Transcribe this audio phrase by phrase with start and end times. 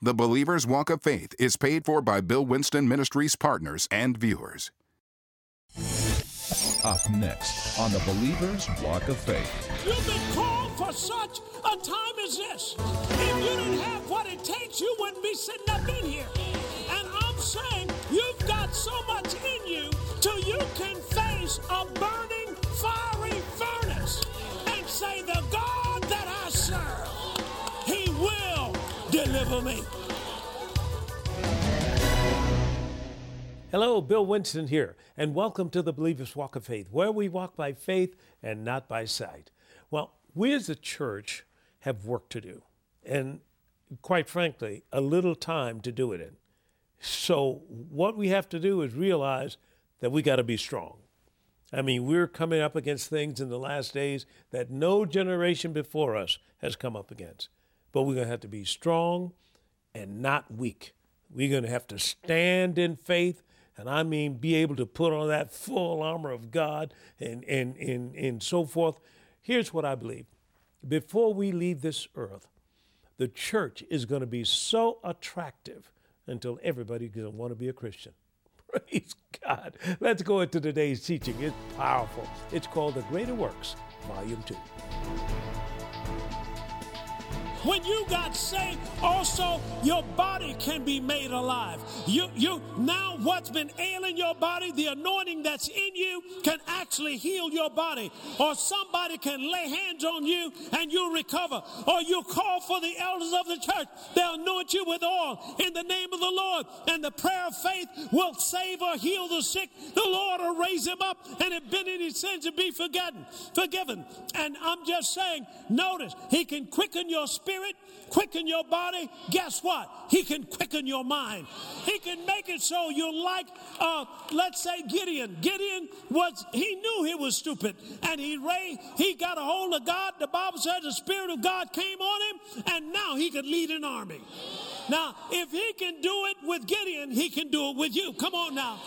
[0.00, 4.70] The Believer's Walk of Faith is paid for by Bill Winston Ministries partners and viewers.
[6.84, 9.68] Up next on the Believer's Walk of Faith.
[9.84, 12.76] You've been called for such a time as this.
[12.78, 16.28] If you didn't have what it takes, you wouldn't be sitting up in here.
[16.90, 19.90] And I'm saying you've got so much in you
[20.20, 22.47] till you can face a burning,
[29.48, 29.82] deliver me.
[33.70, 37.56] Hello, Bill Winston here, and welcome to the Believer's Walk of Faith, where we walk
[37.56, 39.50] by faith and not by sight.
[39.90, 41.44] Well, we as a church
[41.80, 42.62] have work to do,
[43.04, 43.40] and
[44.02, 46.36] quite frankly, a little time to do it in.
[47.00, 49.56] So, what we have to do is realize
[50.00, 50.98] that we got to be strong.
[51.72, 56.16] I mean, we're coming up against things in the last days that no generation before
[56.16, 57.48] us has come up against.
[57.92, 59.32] But we're going to have to be strong
[59.94, 60.94] and not weak.
[61.30, 63.42] We're going to have to stand in faith
[63.76, 67.76] and I mean be able to put on that full armor of God and, and,
[67.76, 68.98] and, and so forth.
[69.40, 70.26] Here's what I believe
[70.86, 72.48] before we leave this earth,
[73.16, 75.90] the church is going to be so attractive
[76.26, 78.12] until everybody's going to want to be a Christian.
[78.68, 79.76] Praise God.
[80.00, 81.36] Let's go into today's teaching.
[81.40, 82.28] It's powerful.
[82.52, 84.54] It's called The Greater Works, Volume 2
[87.68, 91.78] when you got saved, also your body can be made alive.
[92.06, 97.18] You, you now what's been ailing your body, the anointing that's in you can actually
[97.18, 98.10] heal your body.
[98.40, 101.62] Or somebody can lay hands on you and you'll recover.
[101.86, 103.88] Or you call for the elders of the church.
[104.14, 106.66] They'll anoint you with oil in the name of the Lord.
[106.88, 109.68] And the prayer of faith will save or heal the sick.
[109.94, 114.06] The Lord will raise him up and if been any sins to be forgotten, forgiven.
[114.34, 117.76] And I'm just saying, notice, he can quicken your spirit spirit,
[118.10, 119.88] quicken your body, guess what?
[120.08, 121.46] He can quicken your mind.
[121.84, 123.46] He can make it so you're like,
[123.80, 125.36] uh, let's say Gideon.
[125.40, 129.84] Gideon was, he knew he was stupid and he ray, he got a hold of
[129.84, 130.14] God.
[130.18, 133.70] The Bible says the Spirit of God came on him and now he could lead
[133.70, 134.20] an army.
[134.88, 138.14] Now, if he can do it with Gideon, he can do it with you.
[138.14, 138.80] Come on now.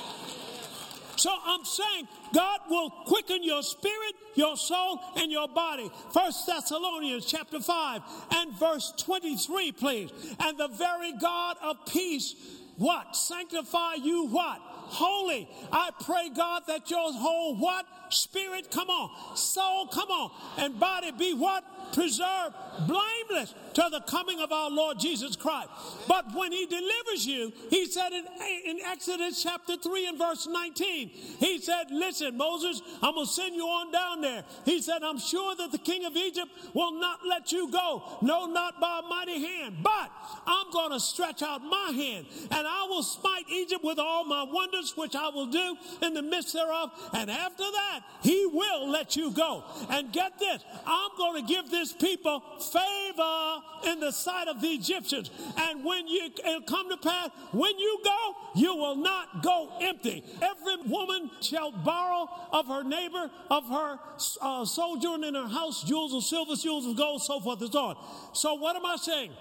[1.22, 5.92] So I'm saying God will quicken your spirit, your soul, and your body.
[6.12, 8.02] First Thessalonians chapter 5
[8.38, 10.10] and verse 23, please.
[10.40, 12.34] And the very God of peace,
[12.78, 13.16] what?
[13.16, 14.62] Sanctify you what?
[14.64, 15.48] Holy.
[15.72, 17.86] I pray, God, that your whole what?
[18.10, 19.38] Spirit, come on.
[19.38, 20.32] Soul, come on.
[20.58, 21.64] And body be what?
[21.94, 22.56] Preserved
[22.88, 25.70] blameless to the coming of our Lord Jesus Christ.
[26.08, 28.26] But when he delivers you, he said in,
[28.66, 33.56] in Exodus chapter 3 and verse 19, he said, Listen, Moses, I'm going to send
[33.56, 34.44] you on down there.
[34.66, 38.18] He said, I'm sure that the king of Egypt will not let you go.
[38.22, 39.78] No, not by a mighty hand.
[39.82, 40.12] But
[40.46, 44.44] I'm going to stretch out my hand and I will smite Egypt with all my
[44.44, 46.92] wonders, which I will do in the midst thereof.
[47.14, 49.64] And after that, he will let you go.
[49.90, 54.68] And get this, I'm going to give this people favor in the sight of the
[54.68, 55.32] Egyptians.
[55.58, 60.24] And when you it'll come to pass, when you go, you will not go empty.
[60.42, 64.00] Every woman shall borrow of her neighbor, of her
[64.42, 67.80] uh, sojourn in her house, jewels of silver, jewels of gold, so forth and so
[67.80, 67.98] on.
[68.34, 69.32] So what am I saying?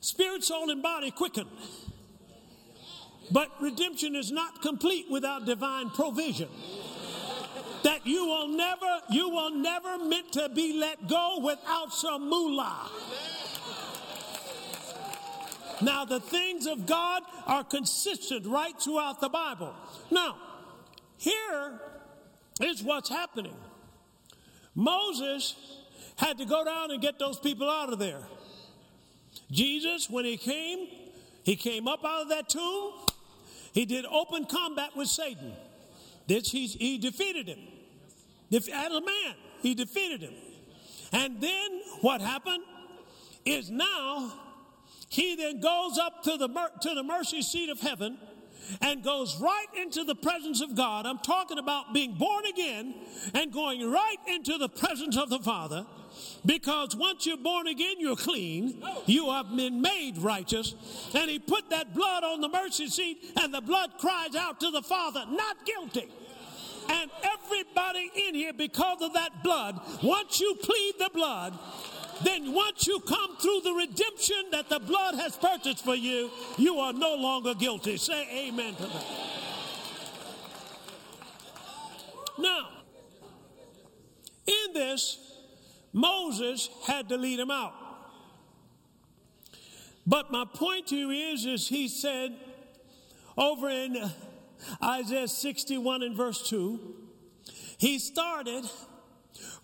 [0.00, 1.46] Spirit, soul, and body quicken.
[3.30, 6.48] But redemption is not complete without divine provision
[7.82, 12.90] that you will never, you will never meant to be let go without some moolah.
[15.82, 19.74] Now, the things of God are consistent right throughout the Bible.
[20.10, 20.36] Now,
[21.16, 21.80] here
[22.60, 23.56] is what's happening.
[24.74, 25.56] Moses
[26.16, 28.20] had to go down and get those people out of there.
[29.50, 30.86] Jesus, when he came,
[31.44, 32.92] he came up out of that tomb.
[33.72, 35.52] He did open combat with Satan.
[36.26, 37.58] This, he, he defeated him.
[38.52, 40.34] As a man, he defeated him.
[41.12, 42.64] And then what happened
[43.44, 44.32] is now
[45.08, 46.48] he then goes up to the,
[46.82, 48.18] to the mercy seat of heaven
[48.80, 51.06] and goes right into the presence of God.
[51.06, 52.94] I'm talking about being born again
[53.34, 55.86] and going right into the presence of the Father.
[56.44, 58.82] Because once you're born again, you're clean.
[59.06, 60.74] You have been made righteous.
[61.14, 64.70] And he put that blood on the mercy seat, and the blood cries out to
[64.70, 66.08] the Father, not guilty.
[66.90, 71.56] And everybody in here, because of that blood, once you plead the blood,
[72.24, 76.78] then once you come through the redemption that the blood has purchased for you, you
[76.78, 77.96] are no longer guilty.
[77.96, 79.04] Say amen to that.
[82.38, 82.68] Now,
[84.46, 85.18] in this,
[85.92, 87.74] Moses had to lead him out.
[90.06, 92.34] But my point to you is, is he said
[93.36, 94.10] over in
[94.82, 96.80] Isaiah 61 and verse 2,
[97.78, 98.64] he started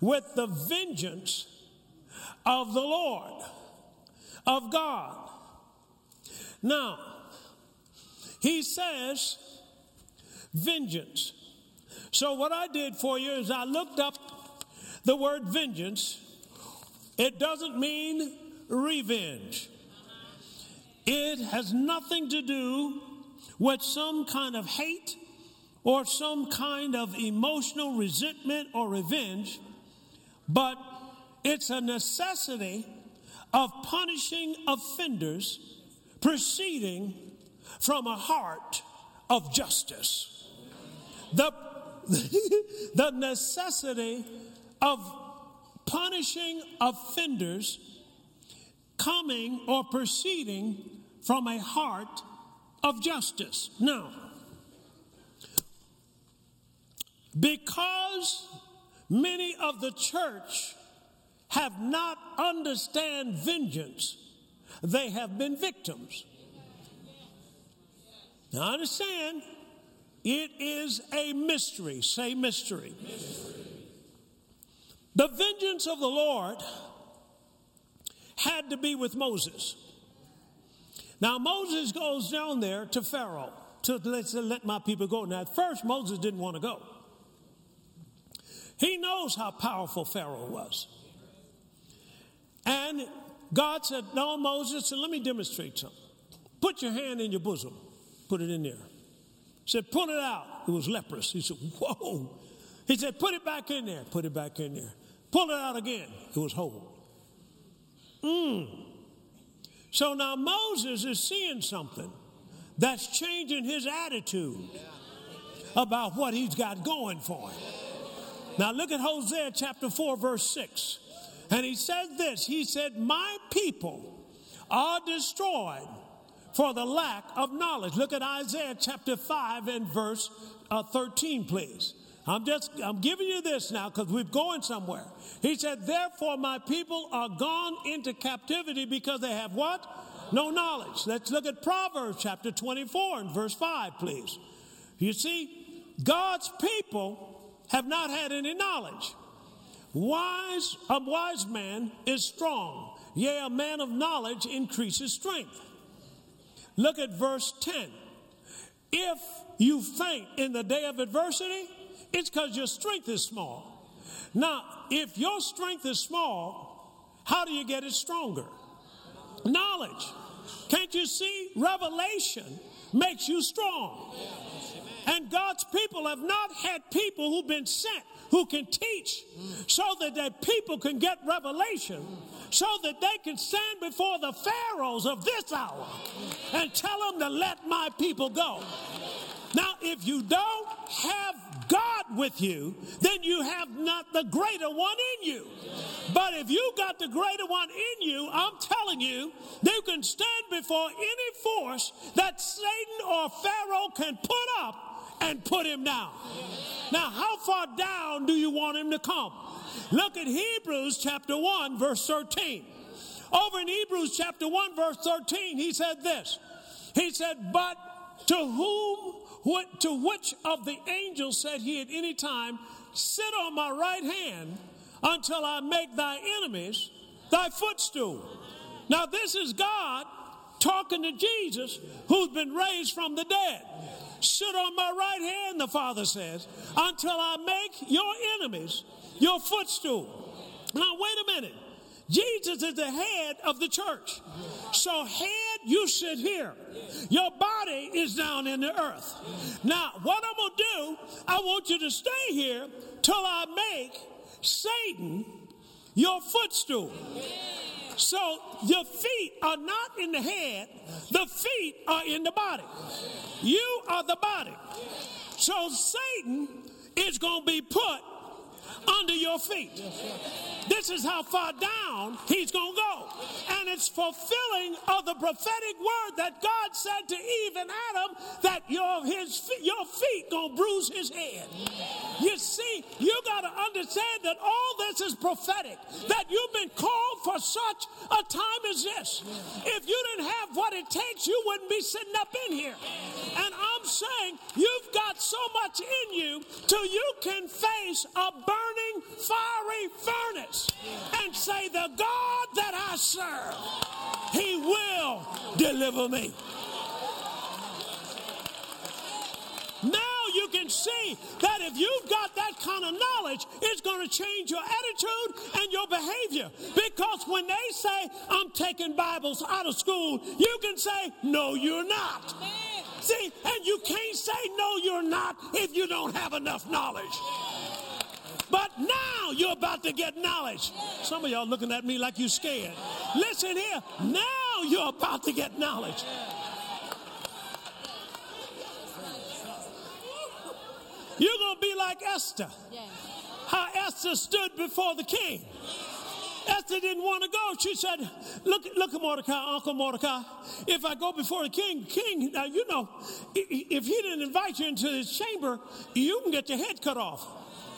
[0.01, 1.47] with the vengeance
[2.45, 3.43] of the Lord,
[4.47, 5.31] of God.
[6.63, 6.99] Now,
[8.41, 9.39] he says,
[10.55, 11.33] vengeance.
[12.11, 14.17] So, what I did for you is I looked up
[15.05, 16.21] the word vengeance.
[17.19, 18.39] It doesn't mean
[18.69, 19.69] revenge,
[21.07, 23.03] it has nothing to do
[23.59, 25.17] with some kind of hate
[25.85, 29.61] or some kind of emotional resentment or revenge,
[30.49, 30.77] but
[31.45, 32.87] it's a necessity
[33.53, 35.61] of punishing offenders
[36.21, 37.15] proceeding
[37.81, 38.83] from a heart
[39.31, 40.49] of justice.
[41.33, 41.53] The,
[42.95, 44.25] the necessity
[44.83, 44.99] of
[45.87, 47.79] punishing offenders
[48.99, 50.77] coming or proceeding
[51.23, 52.23] from a heart
[52.87, 53.71] of justice.
[53.81, 54.11] Now,
[57.39, 58.47] because
[59.11, 60.77] many of the church
[61.49, 64.17] have not understand vengeance,
[64.83, 66.25] they have been victims.
[68.53, 69.43] Now understand,
[70.23, 72.03] it is a mystery.
[72.03, 72.95] Say mystery.
[73.03, 73.55] mystery.
[75.17, 76.59] The vengeance of the Lord
[78.37, 79.77] had to be with Moses.
[81.21, 83.53] Now Moses goes down there to Pharaoh
[83.83, 85.25] to let, to let my people go.
[85.25, 86.83] Now at first Moses didn't want to go.
[88.79, 90.89] He knows how powerful Pharaoh was.
[92.67, 93.07] And
[93.53, 95.99] God said, No, Moses, let me demonstrate something.
[96.61, 97.75] Put your hand in your bosom.
[98.29, 98.73] Put it in there.
[98.73, 100.47] He said, Pull it out.
[100.67, 101.33] It was leprous.
[101.33, 102.39] He said, Whoa.
[102.87, 104.03] He said, Put it back in there.
[104.11, 104.93] Put it back in there.
[105.31, 106.09] Pull it out again.
[106.35, 106.93] It was whole.
[108.23, 108.87] Mm.
[109.97, 112.13] So now Moses is seeing something
[112.77, 114.69] that's changing his attitude
[115.75, 117.59] about what he's got going for him.
[118.59, 120.99] Now look at Hosea chapter 4, verse 6.
[121.51, 124.23] And he said this He said, My people
[124.71, 125.89] are destroyed
[126.53, 127.97] for the lack of knowledge.
[127.97, 130.31] Look at Isaiah chapter 5 and verse
[130.71, 131.95] uh, 13, please.
[132.29, 135.05] I'm just, I'm giving you this now because we're going somewhere.
[135.43, 139.87] He said, Therefore, my people are gone into captivity because they have what?
[140.33, 141.07] No knowledge.
[141.07, 144.39] Let's look at Proverbs chapter 24 and verse 5, please.
[144.99, 149.15] You see, God's people have not had any knowledge.
[149.93, 152.99] Wise, a wise man is strong.
[153.15, 155.61] Yea, a man of knowledge increases strength.
[156.77, 157.89] Look at verse 10.
[158.93, 159.19] If
[159.59, 161.69] you faint in the day of adversity,
[162.13, 163.89] it's because your strength is small.
[164.35, 168.45] Now, if your strength is small, how do you get it stronger?
[169.45, 170.13] Knowledge.
[170.69, 171.53] Can't you see?
[171.57, 172.61] Revelation
[172.93, 174.15] makes you strong.
[175.07, 179.25] And God's people have not had people who've been sent who can teach
[179.69, 182.05] so that their people can get revelation
[182.51, 185.87] so that they can stand before the pharaohs of this hour
[186.55, 188.63] and tell them to let my people go.
[189.55, 191.35] Now, if you don't have
[191.69, 195.47] God with you, then you have not the greater one in you.
[196.15, 199.33] But if you got the greater one in you, I'm telling you,
[199.63, 204.75] you can stand before any force that Satan or Pharaoh can put up
[205.21, 206.11] and put him down.
[206.93, 209.33] Now, how far down do you want him to come?
[209.91, 212.65] Look at Hebrews chapter 1, verse 13.
[213.33, 216.39] Over in Hebrews chapter 1, verse 13, he said this.
[216.95, 217.77] He said, But
[218.27, 219.15] to whom
[219.47, 222.59] what, to which of the angels said he at any time,
[222.95, 224.59] Sit on my right hand
[225.05, 226.91] until I make thy enemies
[227.31, 228.29] thy footstool?
[228.89, 230.05] Now, this is God
[230.59, 233.63] talking to Jesus who's been raised from the dead.
[234.21, 238.83] Sit on my right hand, the Father says, until I make your enemies
[239.21, 240.35] your footstool.
[240.75, 241.55] Now, wait a minute.
[242.11, 244.21] Jesus is the head of the church.
[244.73, 246.53] So, head, you sit here.
[247.11, 249.61] Your body is down in the earth.
[249.65, 252.69] Now, what I'm going to do, I want you to stay here
[253.03, 253.47] till I
[253.81, 253.99] make
[254.43, 255.25] Satan
[255.95, 256.93] your footstool.
[257.97, 260.69] So, your feet are not in the head,
[261.11, 262.63] the feet are in the body.
[263.43, 264.55] You are the body.
[265.37, 266.49] So, Satan
[266.95, 268.01] is going to be put
[269.01, 269.83] under your feet.
[270.69, 273.09] This is how far down he's going to go.
[273.59, 278.63] And it's fulfilling of the prophetic word that God said to Eve and Adam that
[278.69, 281.47] your, his, your feet going to bruise his head.
[282.21, 287.19] You see, you got to understand that all this is prophetic, that you've been called
[287.25, 289.23] for such a time as this.
[289.65, 292.75] If you didn't have what it takes, you wouldn't be sitting up in here.
[293.37, 293.55] And
[293.87, 300.69] Saying you've got so much in you till you can face a burning, fiery furnace
[301.23, 303.55] and say, The God that I serve,
[304.33, 305.25] He will
[305.57, 306.35] deliver me.
[309.85, 314.09] Now you can see that if you've got that kind of knowledge, it's going to
[314.09, 316.51] change your attitude and your behavior.
[316.75, 321.87] Because when they say, I'm taking Bibles out of school, you can say, No, you're
[321.87, 322.35] not.
[323.07, 327.05] See, and you can't say, No, you're not if you don't have enough knowledge.
[328.51, 330.73] But now you're about to get knowledge.
[331.05, 332.75] Some of y'all looking at me like you're scared.
[333.15, 333.83] Listen here.
[334.03, 336.03] Now you're about to get knowledge.
[341.19, 342.49] You're going to be like Esther.
[343.47, 345.45] How Esther stood before the king.
[346.49, 347.55] Esther didn't want to go.
[347.59, 347.99] She said,
[348.45, 350.23] Look, look at Mordecai, Uncle Mordecai.
[350.67, 352.89] If I go before the king, king, now you know,
[353.35, 355.59] if he didn't invite you into his chamber,
[355.95, 357.27] you can get your head cut off.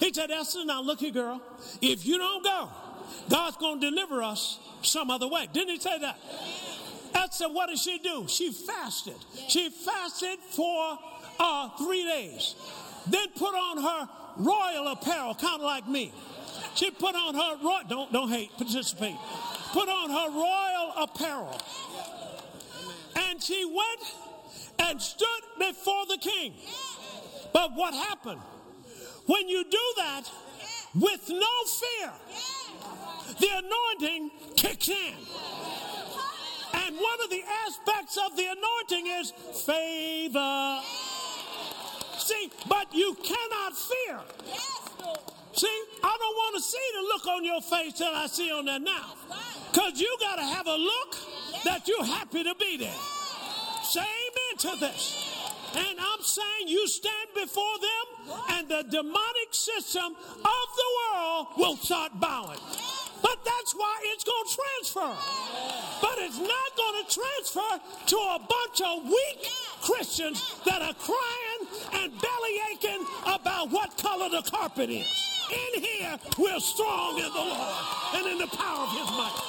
[0.00, 1.42] He said, Esther, now look here, girl.
[1.82, 2.68] If you don't go,
[3.28, 5.48] God's going to deliver us some other way.
[5.52, 6.18] Didn't he say that?
[7.14, 8.26] Esther, what did she do?
[8.28, 9.16] She fasted.
[9.48, 10.98] She fasted for
[11.40, 12.54] uh, three days.
[13.06, 16.12] Then put on her royal apparel, kind of like me.
[16.78, 19.16] She put on her royal, don't, don't hate, participate.
[19.72, 21.60] Put on her royal apparel.
[23.16, 24.14] And she went
[24.78, 26.54] and stood before the king.
[27.52, 28.40] But what happened?
[29.26, 30.22] When you do that
[30.94, 32.12] with no fear,
[33.40, 35.14] the anointing kicks in.
[36.74, 39.32] And one of the aspects of the anointing is
[39.66, 40.80] favor.
[42.18, 44.20] See, but you cannot fear.
[45.58, 48.66] See, I don't want to see the look on your face that I see on
[48.66, 49.14] there now.
[49.72, 51.16] Because you got to have a look
[51.64, 53.00] that you're happy to be there.
[53.82, 55.34] Say amen to this.
[55.74, 61.76] And I'm saying you stand before them, and the demonic system of the world will
[61.76, 62.60] start bowing.
[63.20, 65.12] But that's why it's going to transfer.
[66.00, 69.50] But it's not going to transfer to a bunch of weak
[69.82, 75.37] Christians that are crying and belly aching about what color the carpet is.
[75.50, 77.76] In here, we're strong in the Lord
[78.14, 79.48] and in the power of his might.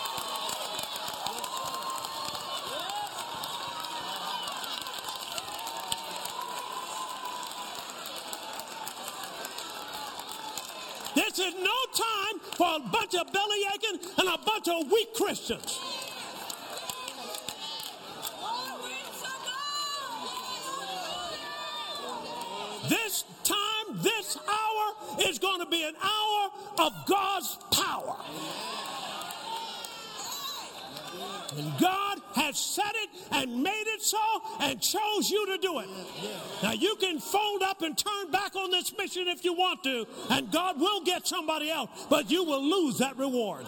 [11.15, 15.13] This is no time for a bunch of belly aching and a bunch of weak
[15.13, 15.79] Christians.
[22.87, 28.15] This time, this hour is going to be an hour of God's power.
[31.57, 34.17] And God has said it and made it so
[34.59, 35.89] and chose you to do it.
[36.61, 40.05] Now you can fold up and turn back on this mission if you want to,
[40.29, 43.65] and God will get somebody else, but you will lose that reward.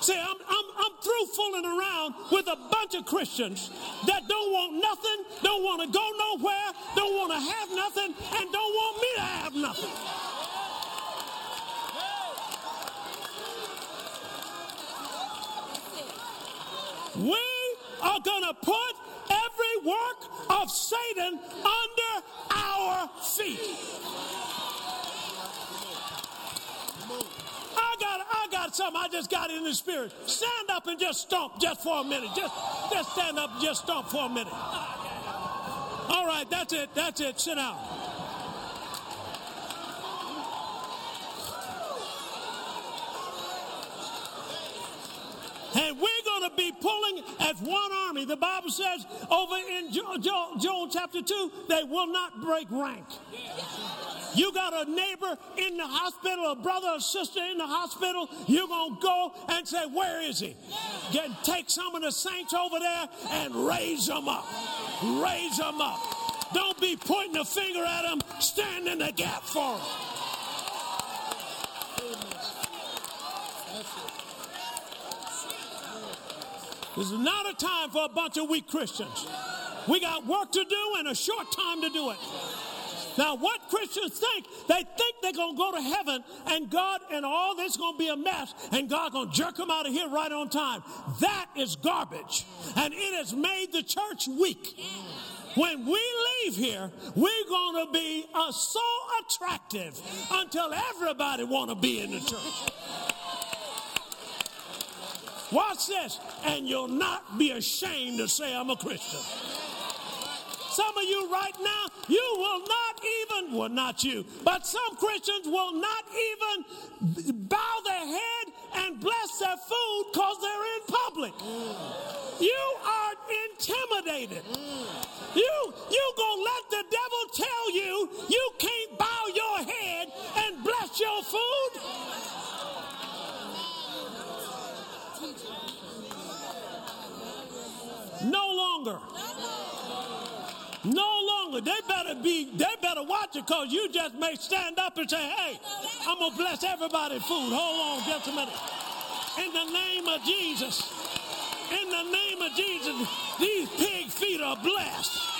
[0.00, 3.70] See, I'm, I'm, I'm through fooling around with a bunch of Christians
[4.06, 8.52] that don't want nothing, don't want to go nowhere, don't want to have nothing, and
[8.52, 9.90] don't want me to have nothing.
[17.14, 18.94] We are going to put
[19.30, 23.58] every work of Satan under our feet.
[27.76, 29.00] I got, I got something.
[29.02, 30.12] I just got in the spirit.
[30.26, 32.30] Stand up and just stomp just for a minute.
[32.36, 32.54] Just,
[32.92, 34.52] just stand up and just stomp for a minute.
[34.52, 36.90] All right, that's it.
[36.94, 37.40] That's it.
[37.40, 37.76] Sit down.
[45.74, 48.24] And we're to be pulling as one army.
[48.24, 53.04] The Bible says over in Joel, Joel, Joel chapter 2, they will not break rank.
[54.34, 58.66] You got a neighbor in the hospital, a brother or sister in the hospital, you're
[58.66, 60.56] going to go and say, Where is he?
[61.12, 64.46] Get, take some of the saints over there and raise them up.
[65.02, 66.00] Raise them up.
[66.54, 70.11] Don't be pointing a finger at them, stand in the gap for them.
[76.96, 79.26] This is not a time for a bunch of weak Christians.
[79.88, 82.18] We got work to do and a short time to do it.
[83.18, 87.26] Now, what Christians think, they think they're going to go to heaven and God and
[87.26, 89.86] all this is going to be a mess and God going to jerk them out
[89.86, 90.82] of here right on time.
[91.20, 92.46] That is garbage.
[92.76, 94.78] And it has made the church weak.
[95.54, 96.00] when we
[96.44, 98.80] leave here, we're going to be uh, so
[99.20, 102.72] attractive until everybody want to be in the church.
[105.52, 109.20] Watch this, and you'll not be ashamed to say I'm a Christian.
[110.70, 115.46] Some of you right now, you will not even, well, not you, but some Christians
[115.46, 121.32] will not even bow their head and bless their food because they're in public.
[122.40, 123.12] You are
[123.50, 124.42] intimidated.
[125.34, 130.98] You you gonna let the devil tell you you can't bow your head and bless
[130.98, 132.22] your food?
[138.24, 138.52] No
[138.84, 139.00] longer.
[140.84, 141.60] No longer.
[141.60, 145.16] They better be, they better watch it because you just may stand up and say,
[145.16, 145.60] hey,
[146.06, 147.52] I'm going to bless everybody's food.
[147.52, 148.54] Hold on just a minute.
[149.38, 150.92] In the name of Jesus.
[151.70, 153.08] In the name of Jesus,
[153.38, 155.31] these pig feet are blessed.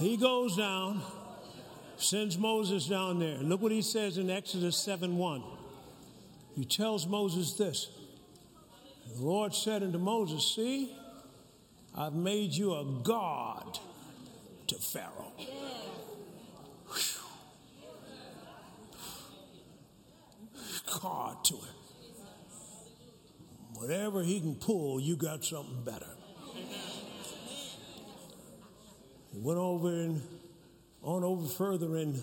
[0.00, 1.02] He goes down,
[1.98, 3.36] sends Moses down there.
[3.36, 5.42] Look what he says in Exodus 7 1.
[6.56, 7.90] He tells Moses this
[9.14, 10.90] The Lord said unto Moses, See,
[11.94, 13.78] I've made you a God
[14.68, 15.32] to Pharaoh.
[21.02, 21.74] God to him.
[23.74, 26.06] Whatever he can pull, you got something better.
[29.32, 30.22] He went over and
[31.02, 32.22] on over further in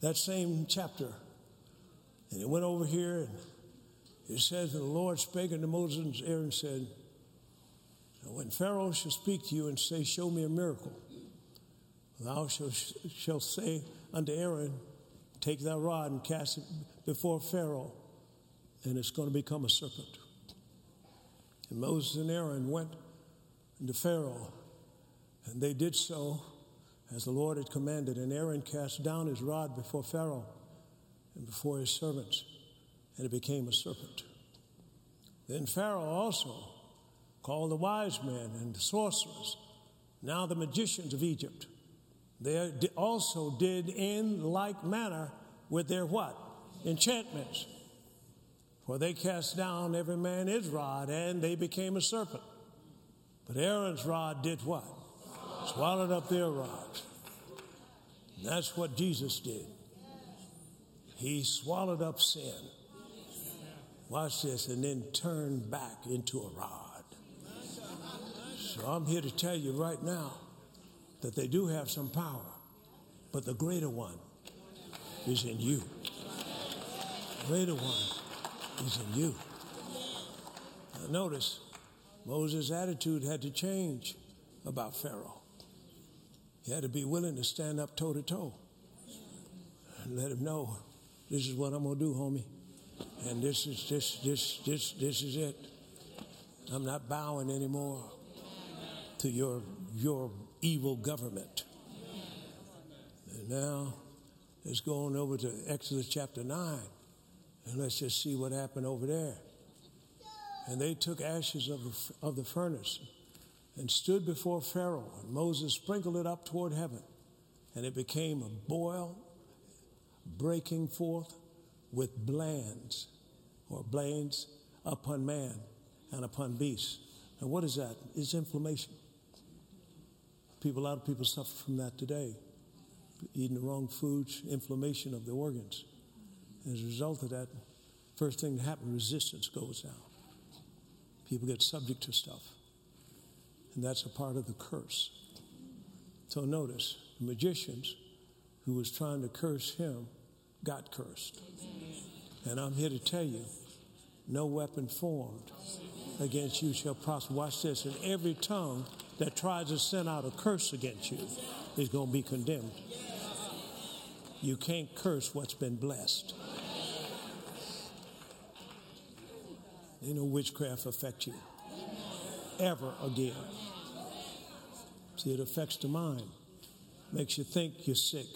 [0.00, 1.08] that same chapter.
[2.30, 3.28] And he went over here
[4.28, 6.86] and it says, And the Lord spake unto Moses and Aaron said,
[8.24, 10.92] When Pharaoh shall speak to you and say, Show me a miracle,
[12.20, 13.82] thou shalt, shalt say
[14.12, 14.72] unto Aaron,
[15.40, 16.64] Take thy rod and cast it
[17.06, 17.92] before Pharaoh,
[18.84, 20.18] and it's going to become a serpent.
[21.70, 22.90] And Moses and Aaron went
[23.80, 24.52] into Pharaoh
[25.50, 26.42] and they did so
[27.14, 28.16] as the Lord had commanded.
[28.16, 30.46] And Aaron cast down his rod before Pharaoh
[31.36, 32.44] and before his servants,
[33.16, 34.24] and it became a serpent.
[35.48, 36.54] Then Pharaoh also
[37.42, 39.56] called the wise men and the sorcerers,
[40.22, 41.66] now the magicians of Egypt.
[42.40, 45.32] They also did in like manner
[45.70, 46.36] with their what?
[46.84, 47.66] Enchantments.
[48.86, 52.42] For they cast down every man his rod, and they became a serpent.
[53.46, 54.84] But Aaron's rod did what?
[55.74, 57.02] Swallowed up their rods.
[58.44, 59.66] That's what Jesus did.
[61.16, 62.54] He swallowed up sin.
[64.08, 67.04] Watch this, and then turned back into a rod.
[68.56, 70.32] So I'm here to tell you right now
[71.20, 72.46] that they do have some power,
[73.32, 74.14] but the greater one
[75.26, 75.82] is in you.
[77.40, 79.34] The greater one is in you.
[80.94, 81.60] Now notice,
[82.24, 84.14] Moses' attitude had to change
[84.64, 85.37] about Pharaoh.
[86.68, 88.52] You had to be willing to stand up toe to toe
[90.04, 90.76] and let him know
[91.30, 92.44] this is what I'm gonna do, homie.
[93.26, 95.56] And this is this this this this is it.
[96.70, 98.04] I'm not bowing anymore
[99.16, 99.62] to your
[99.94, 101.64] your evil government.
[103.32, 103.94] And now
[104.62, 106.80] let's go on over to Exodus chapter 9
[107.64, 109.36] and let's just see what happened over there.
[110.66, 113.00] And they took ashes of the, of the furnace
[113.78, 115.12] and stood before Pharaoh.
[115.22, 117.02] And Moses sprinkled it up toward heaven,
[117.74, 119.16] and it became a boil
[120.36, 121.32] breaking forth
[121.92, 123.08] with blands
[123.70, 124.46] or blains
[124.84, 125.54] upon man
[126.12, 126.98] and upon beasts.
[127.40, 127.96] And what is that?
[128.14, 128.92] It's inflammation.
[130.60, 132.34] People, a lot of people suffer from that today.
[133.34, 135.84] Eating the wrong foods, inflammation of the organs.
[136.66, 137.48] As a result of that,
[138.16, 139.92] first thing that happens, resistance goes down.
[141.28, 142.42] People get subject to stuff.
[143.74, 145.10] And that's a part of the curse.
[146.28, 147.94] So notice, the magicians
[148.64, 150.06] who was trying to curse him
[150.64, 151.40] got cursed.
[152.44, 153.44] And I'm here to tell you,
[154.26, 155.52] no weapon formed
[156.20, 157.34] against you shall prosper.
[157.34, 157.84] Watch this.
[157.84, 158.84] And every tongue
[159.18, 161.18] that tries to send out a curse against you
[161.76, 162.72] is going to be condemned.
[164.40, 166.34] You can't curse what's been blessed.
[170.04, 171.34] Ain't no witchcraft affect you
[172.60, 173.32] ever again.
[175.16, 176.22] See, it affects the mind.
[177.12, 178.26] Makes you think you're sick.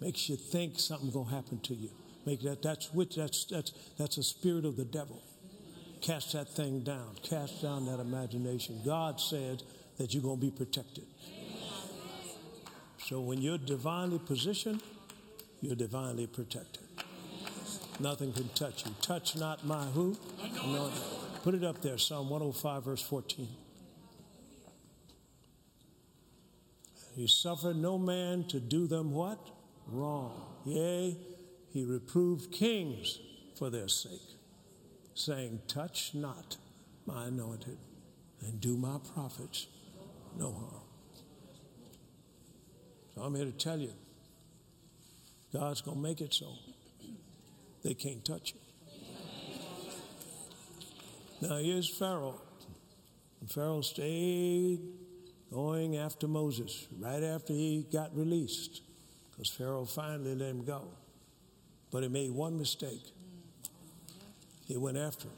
[0.00, 1.90] Makes you think something's gonna happen to you.
[2.24, 5.22] Make that that's which that's that's that's a spirit of the devil.
[6.00, 7.16] Cast that thing down.
[7.22, 8.80] Cast down that imagination.
[8.84, 9.62] God said
[9.98, 11.04] that you're gonna be protected.
[12.98, 14.82] So when you're divinely positioned,
[15.60, 16.82] you're divinely protected.
[18.00, 18.92] Nothing can touch you.
[19.00, 20.16] Touch not my who?
[20.42, 21.15] Anointed.
[21.46, 23.46] Put it up there, Psalm 105, verse 14.
[27.14, 29.38] He suffered no man to do them what?
[29.86, 30.44] Wrong.
[30.64, 31.16] Yea,
[31.68, 33.20] he reproved kings
[33.56, 34.28] for their sake,
[35.14, 36.56] saying, Touch not
[37.06, 37.78] my anointed,
[38.40, 39.68] and do my prophets
[40.36, 40.82] no harm.
[43.14, 43.92] So I'm here to tell you,
[45.52, 46.54] God's going to make it so.
[47.84, 48.65] They can't touch you.
[51.40, 52.40] Now here's Pharaoh.
[53.40, 54.80] And Pharaoh stayed
[55.52, 58.82] going after Moses right after he got released
[59.30, 60.88] because Pharaoh finally let him go.
[61.90, 63.12] But he made one mistake.
[64.66, 65.34] He went after him.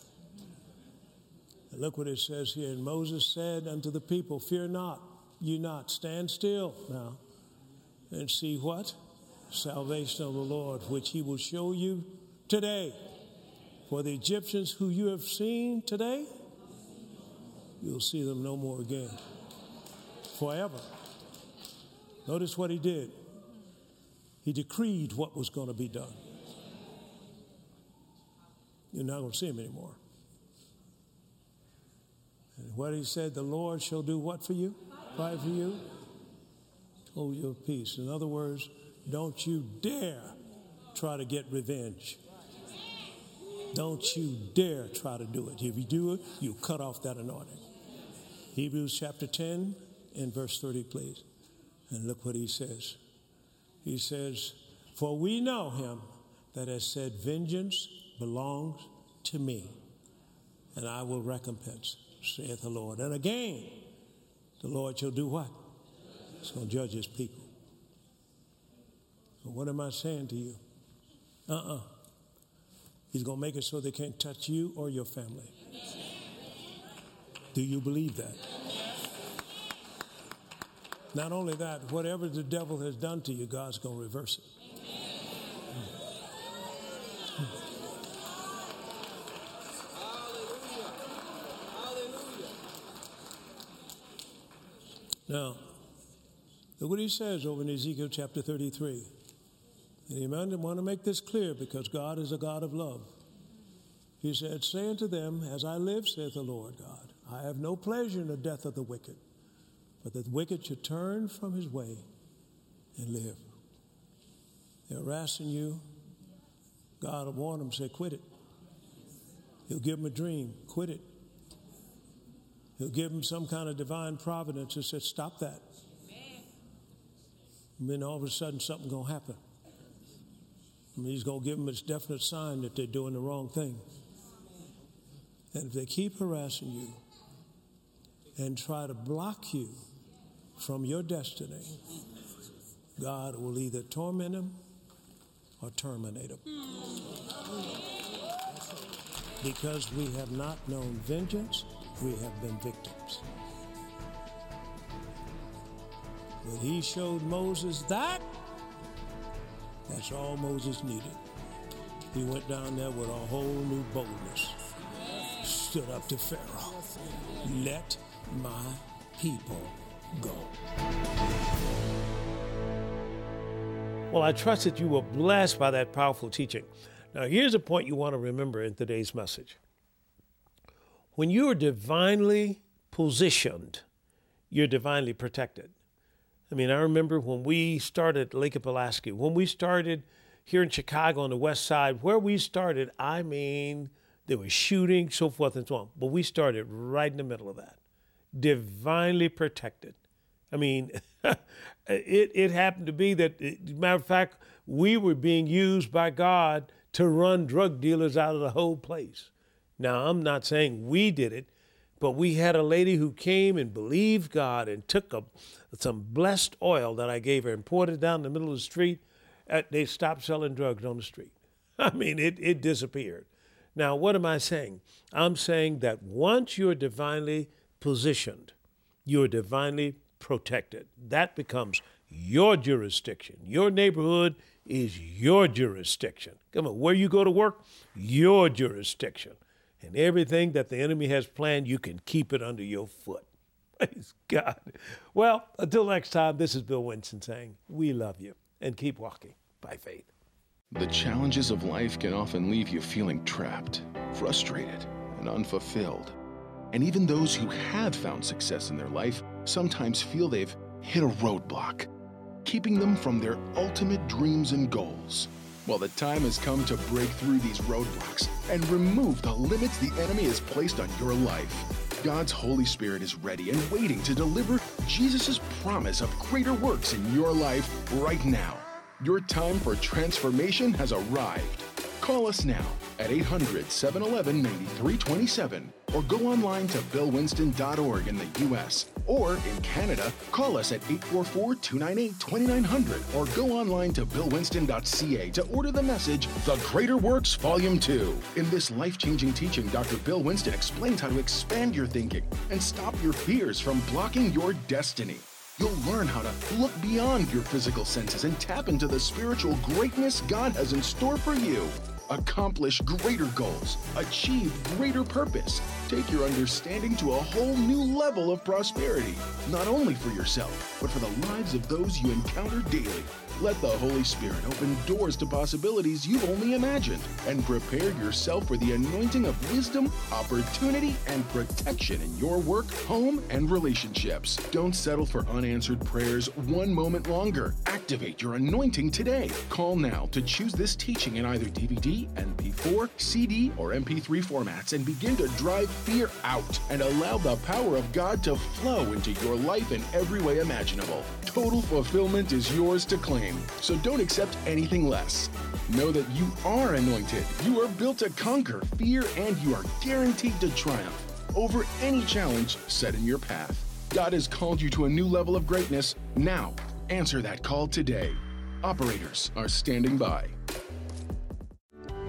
[1.73, 2.71] And look what it says here.
[2.71, 5.03] And Moses said unto the people, Fear not,
[5.41, 7.17] you not, stand still now
[8.11, 8.95] and see what?
[9.51, 12.05] Salvation of the Lord, which he will show you
[12.49, 12.95] today.
[13.89, 16.27] For the Egyptians who you have seen today,
[17.81, 19.11] you'll see them no more again.
[20.39, 20.79] Forever.
[22.27, 23.11] Notice what he did.
[24.43, 26.13] He decreed what was going to be done.
[28.93, 29.95] You're not going to see him anymore.
[32.59, 34.75] And what he said, the Lord shall do what for you?
[35.17, 35.79] Fight for you?
[37.15, 37.97] Hold your peace.
[37.99, 38.69] In other words,
[39.11, 40.23] don't you dare
[40.95, 42.19] try to get revenge.
[43.75, 45.63] Don't you dare try to do it.
[45.63, 47.61] If you do it, you cut off that anointing.
[48.55, 49.75] Hebrews chapter 10
[50.17, 51.23] and verse 30, please.
[51.91, 52.97] And look what he says.
[53.85, 54.55] He says,
[54.95, 56.01] For we know him
[56.55, 58.81] that has said, Vengeance belongs
[59.25, 59.71] to me,
[60.75, 62.99] and I will recompense, saith the Lord.
[62.99, 63.65] And again,
[64.61, 65.49] the Lord shall do what?
[66.41, 67.45] He's going to judge his people.
[69.45, 70.55] What am I saying to you?
[71.49, 71.75] Uh uh-uh.
[71.77, 71.81] uh
[73.11, 75.51] He's going to make it so they can't touch you or your family.
[77.55, 78.37] Do you believe that?
[81.15, 84.45] Not only that, whatever the devil has done to you, God's going to reverse it.
[95.29, 95.57] Now,
[96.81, 99.18] look what he says over in Ezekiel chapter 33.
[100.11, 103.03] And he want to make this clear because God is a God of love.
[104.21, 107.77] He said, Say unto them, As I live, saith the Lord God, I have no
[107.77, 109.17] pleasure in the death of the wicked,
[110.03, 111.99] but that the wicked should turn from his way
[112.97, 113.37] and live.
[114.89, 115.81] They're harassing you.
[117.01, 118.23] God will warn them, say, Quit it.
[119.69, 121.01] He'll give them a dream, quit it.
[122.79, 125.61] He'll give them some kind of divine providence and say, Stop that.
[127.79, 129.37] And then all of a sudden, something's going to happen.
[131.05, 133.79] He's going to give them a definite sign that they're doing the wrong thing.
[135.55, 136.89] And if they keep harassing you
[138.37, 139.69] and try to block you
[140.59, 141.65] from your destiny,
[143.01, 144.55] God will either torment them
[145.63, 146.39] or terminate them.
[149.43, 151.65] Because we have not known vengeance,
[152.03, 153.21] we have been victims.
[156.45, 158.21] But he showed Moses that
[159.89, 161.17] that's all Moses needed.
[162.15, 164.55] He went down there with a whole new boldness.
[165.43, 166.75] Stood up to Pharaoh.
[167.51, 167.97] Let
[168.43, 168.63] my
[169.21, 169.61] people
[170.21, 170.35] go.
[174.13, 176.65] Well, I trust that you were blessed by that powerful teaching.
[177.15, 179.59] Now, here's a point you want to remember in today's message.
[181.13, 183.81] When you are divinely positioned,
[184.51, 185.71] you're divinely protected.
[186.51, 190.03] I mean, I remember when we started Lake of Pulaski, when we started
[190.45, 193.91] here in Chicago on the west side, where we started, I mean,
[194.27, 195.89] there was shooting, so forth and so on.
[195.99, 197.77] But we started right in the middle of that,
[198.39, 199.95] divinely protected.
[200.51, 200.91] I mean,
[201.25, 206.73] it, it happened to be that, matter of fact, we were being used by God
[206.93, 209.31] to run drug dealers out of the whole place.
[209.79, 211.51] Now, I'm not saying we did it,
[212.01, 215.25] but we had a lady who came and believed God and took a,
[215.79, 218.61] some blessed oil that I gave her and poured it down the middle of the
[218.61, 219.03] street.
[219.71, 221.33] They stopped selling drugs on the street.
[221.79, 223.27] I mean, it, it disappeared.
[223.75, 224.81] Now, what am I saying?
[225.13, 227.49] I'm saying that once you're divinely
[227.81, 228.53] positioned,
[229.05, 230.87] you're divinely protected.
[231.01, 233.37] That becomes your jurisdiction.
[233.45, 234.35] Your neighborhood
[234.67, 236.35] is your jurisdiction.
[236.53, 237.63] Come on, where you go to work,
[237.95, 239.33] your jurisdiction.
[239.83, 243.25] And everything that the enemy has planned, you can keep it under your foot.
[243.79, 244.57] Praise God.
[245.15, 249.35] Well, until next time, this is Bill Winston saying, We love you and keep walking
[249.61, 250.11] by faith.
[250.73, 253.83] The challenges of life can often leave you feeling trapped,
[254.15, 254.85] frustrated,
[255.19, 256.13] and unfulfilled.
[256.73, 261.09] And even those who have found success in their life sometimes feel they've hit a
[261.09, 261.87] roadblock,
[262.45, 265.29] keeping them from their ultimate dreams and goals.
[265.69, 269.93] Well, the time has come to break through these roadblocks and remove the limits the
[270.03, 271.55] enemy has placed on your life.
[272.03, 277.15] God's Holy Spirit is ready and waiting to deliver Jesus' promise of greater works in
[277.15, 277.69] your life
[278.01, 278.57] right now.
[279.05, 281.63] Your time for transformation has arrived.
[282.01, 282.65] Call us now
[282.99, 288.87] at 800 711 9327 or go online to billwinston.org in the U.S.
[289.09, 295.43] Or in Canada, call us at 844 298 2900 or go online to billwinston.ca to
[295.45, 298.17] order the message The Greater Works Volume 2.
[298.37, 299.97] In this life changing teaching, Dr.
[299.97, 304.53] Bill Winston explains how to expand your thinking and stop your fears from blocking your
[304.69, 305.17] destiny.
[305.59, 310.21] You'll learn how to look beyond your physical senses and tap into the spiritual greatness
[310.29, 311.67] God has in store for you.
[312.11, 318.43] Accomplish greater goals, achieve greater purpose, take your understanding to a whole new level of
[318.45, 319.15] prosperity,
[319.51, 323.05] not only for yourself, but for the lives of those you encounter daily.
[323.41, 328.57] Let the Holy Spirit open doors to possibilities you've only imagined and prepare yourself for
[328.57, 334.37] the anointing of wisdom, opportunity, and protection in your work, home, and relationships.
[334.51, 337.55] Don't settle for unanswered prayers one moment longer.
[337.67, 339.31] Activate your anointing today.
[339.51, 344.85] Call now to choose this teaching in either DVD, MP4, CD, or MP3 formats and
[344.85, 349.37] begin to drive fear out and allow the power of God to flow into your
[349.37, 351.05] life in every way imaginable.
[351.25, 353.28] Total fulfillment is yours to claim,
[353.61, 355.31] so don't accept anything less.
[355.71, 360.41] Know that you are anointed, you are built to conquer fear, and you are guaranteed
[360.41, 363.65] to triumph over any challenge set in your path.
[363.91, 365.95] God has called you to a new level of greatness.
[366.17, 366.55] Now,
[366.91, 368.13] answer that call today.
[368.63, 370.27] Operators are standing by.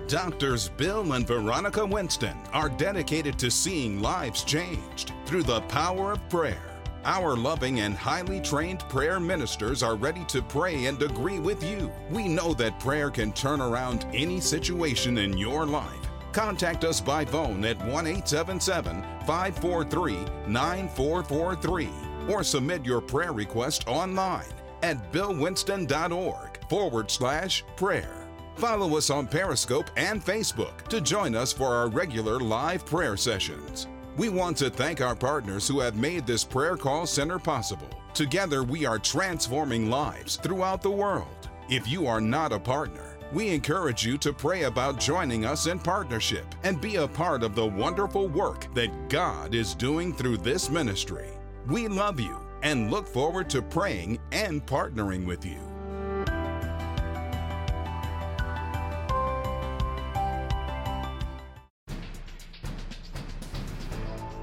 [0.08, 6.30] Doctors Bill and Veronica Winston are dedicated to seeing lives changed through the power of
[6.30, 6.69] prayer.
[7.10, 11.92] Our loving and highly trained prayer ministers are ready to pray and agree with you.
[12.12, 16.08] We know that prayer can turn around any situation in your life.
[16.34, 21.90] Contact us by phone at 1 877 543 9443
[22.28, 28.28] or submit your prayer request online at billwinston.org forward slash prayer.
[28.54, 33.88] Follow us on Periscope and Facebook to join us for our regular live prayer sessions.
[34.20, 37.88] We want to thank our partners who have made this prayer call center possible.
[38.14, 41.48] Together, we are transforming lives throughout the world.
[41.70, 45.80] If you are not a partner, we encourage you to pray about joining us in
[45.80, 50.70] partnership and be a part of the wonderful work that God is doing through this
[50.70, 51.30] ministry.
[51.68, 55.69] We love you and look forward to praying and partnering with you.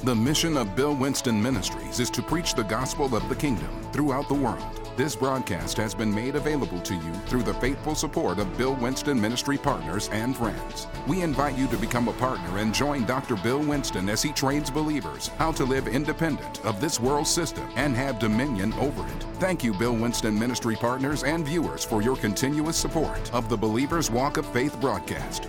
[0.07, 4.29] The mission of Bill Winston Ministries is to preach the gospel of the kingdom throughout
[4.29, 4.63] the world.
[4.97, 9.21] This broadcast has been made available to you through the faithful support of Bill Winston
[9.21, 10.87] Ministry partners and friends.
[11.09, 13.35] We invite you to become a partner and join Dr.
[13.35, 17.97] Bill Winston as he trains believers how to live independent of this world system and
[17.97, 19.27] have dominion over it.
[19.41, 24.09] Thank you, Bill Winston Ministry partners and viewers, for your continuous support of the Believer's
[24.09, 25.49] Walk of Faith broadcast.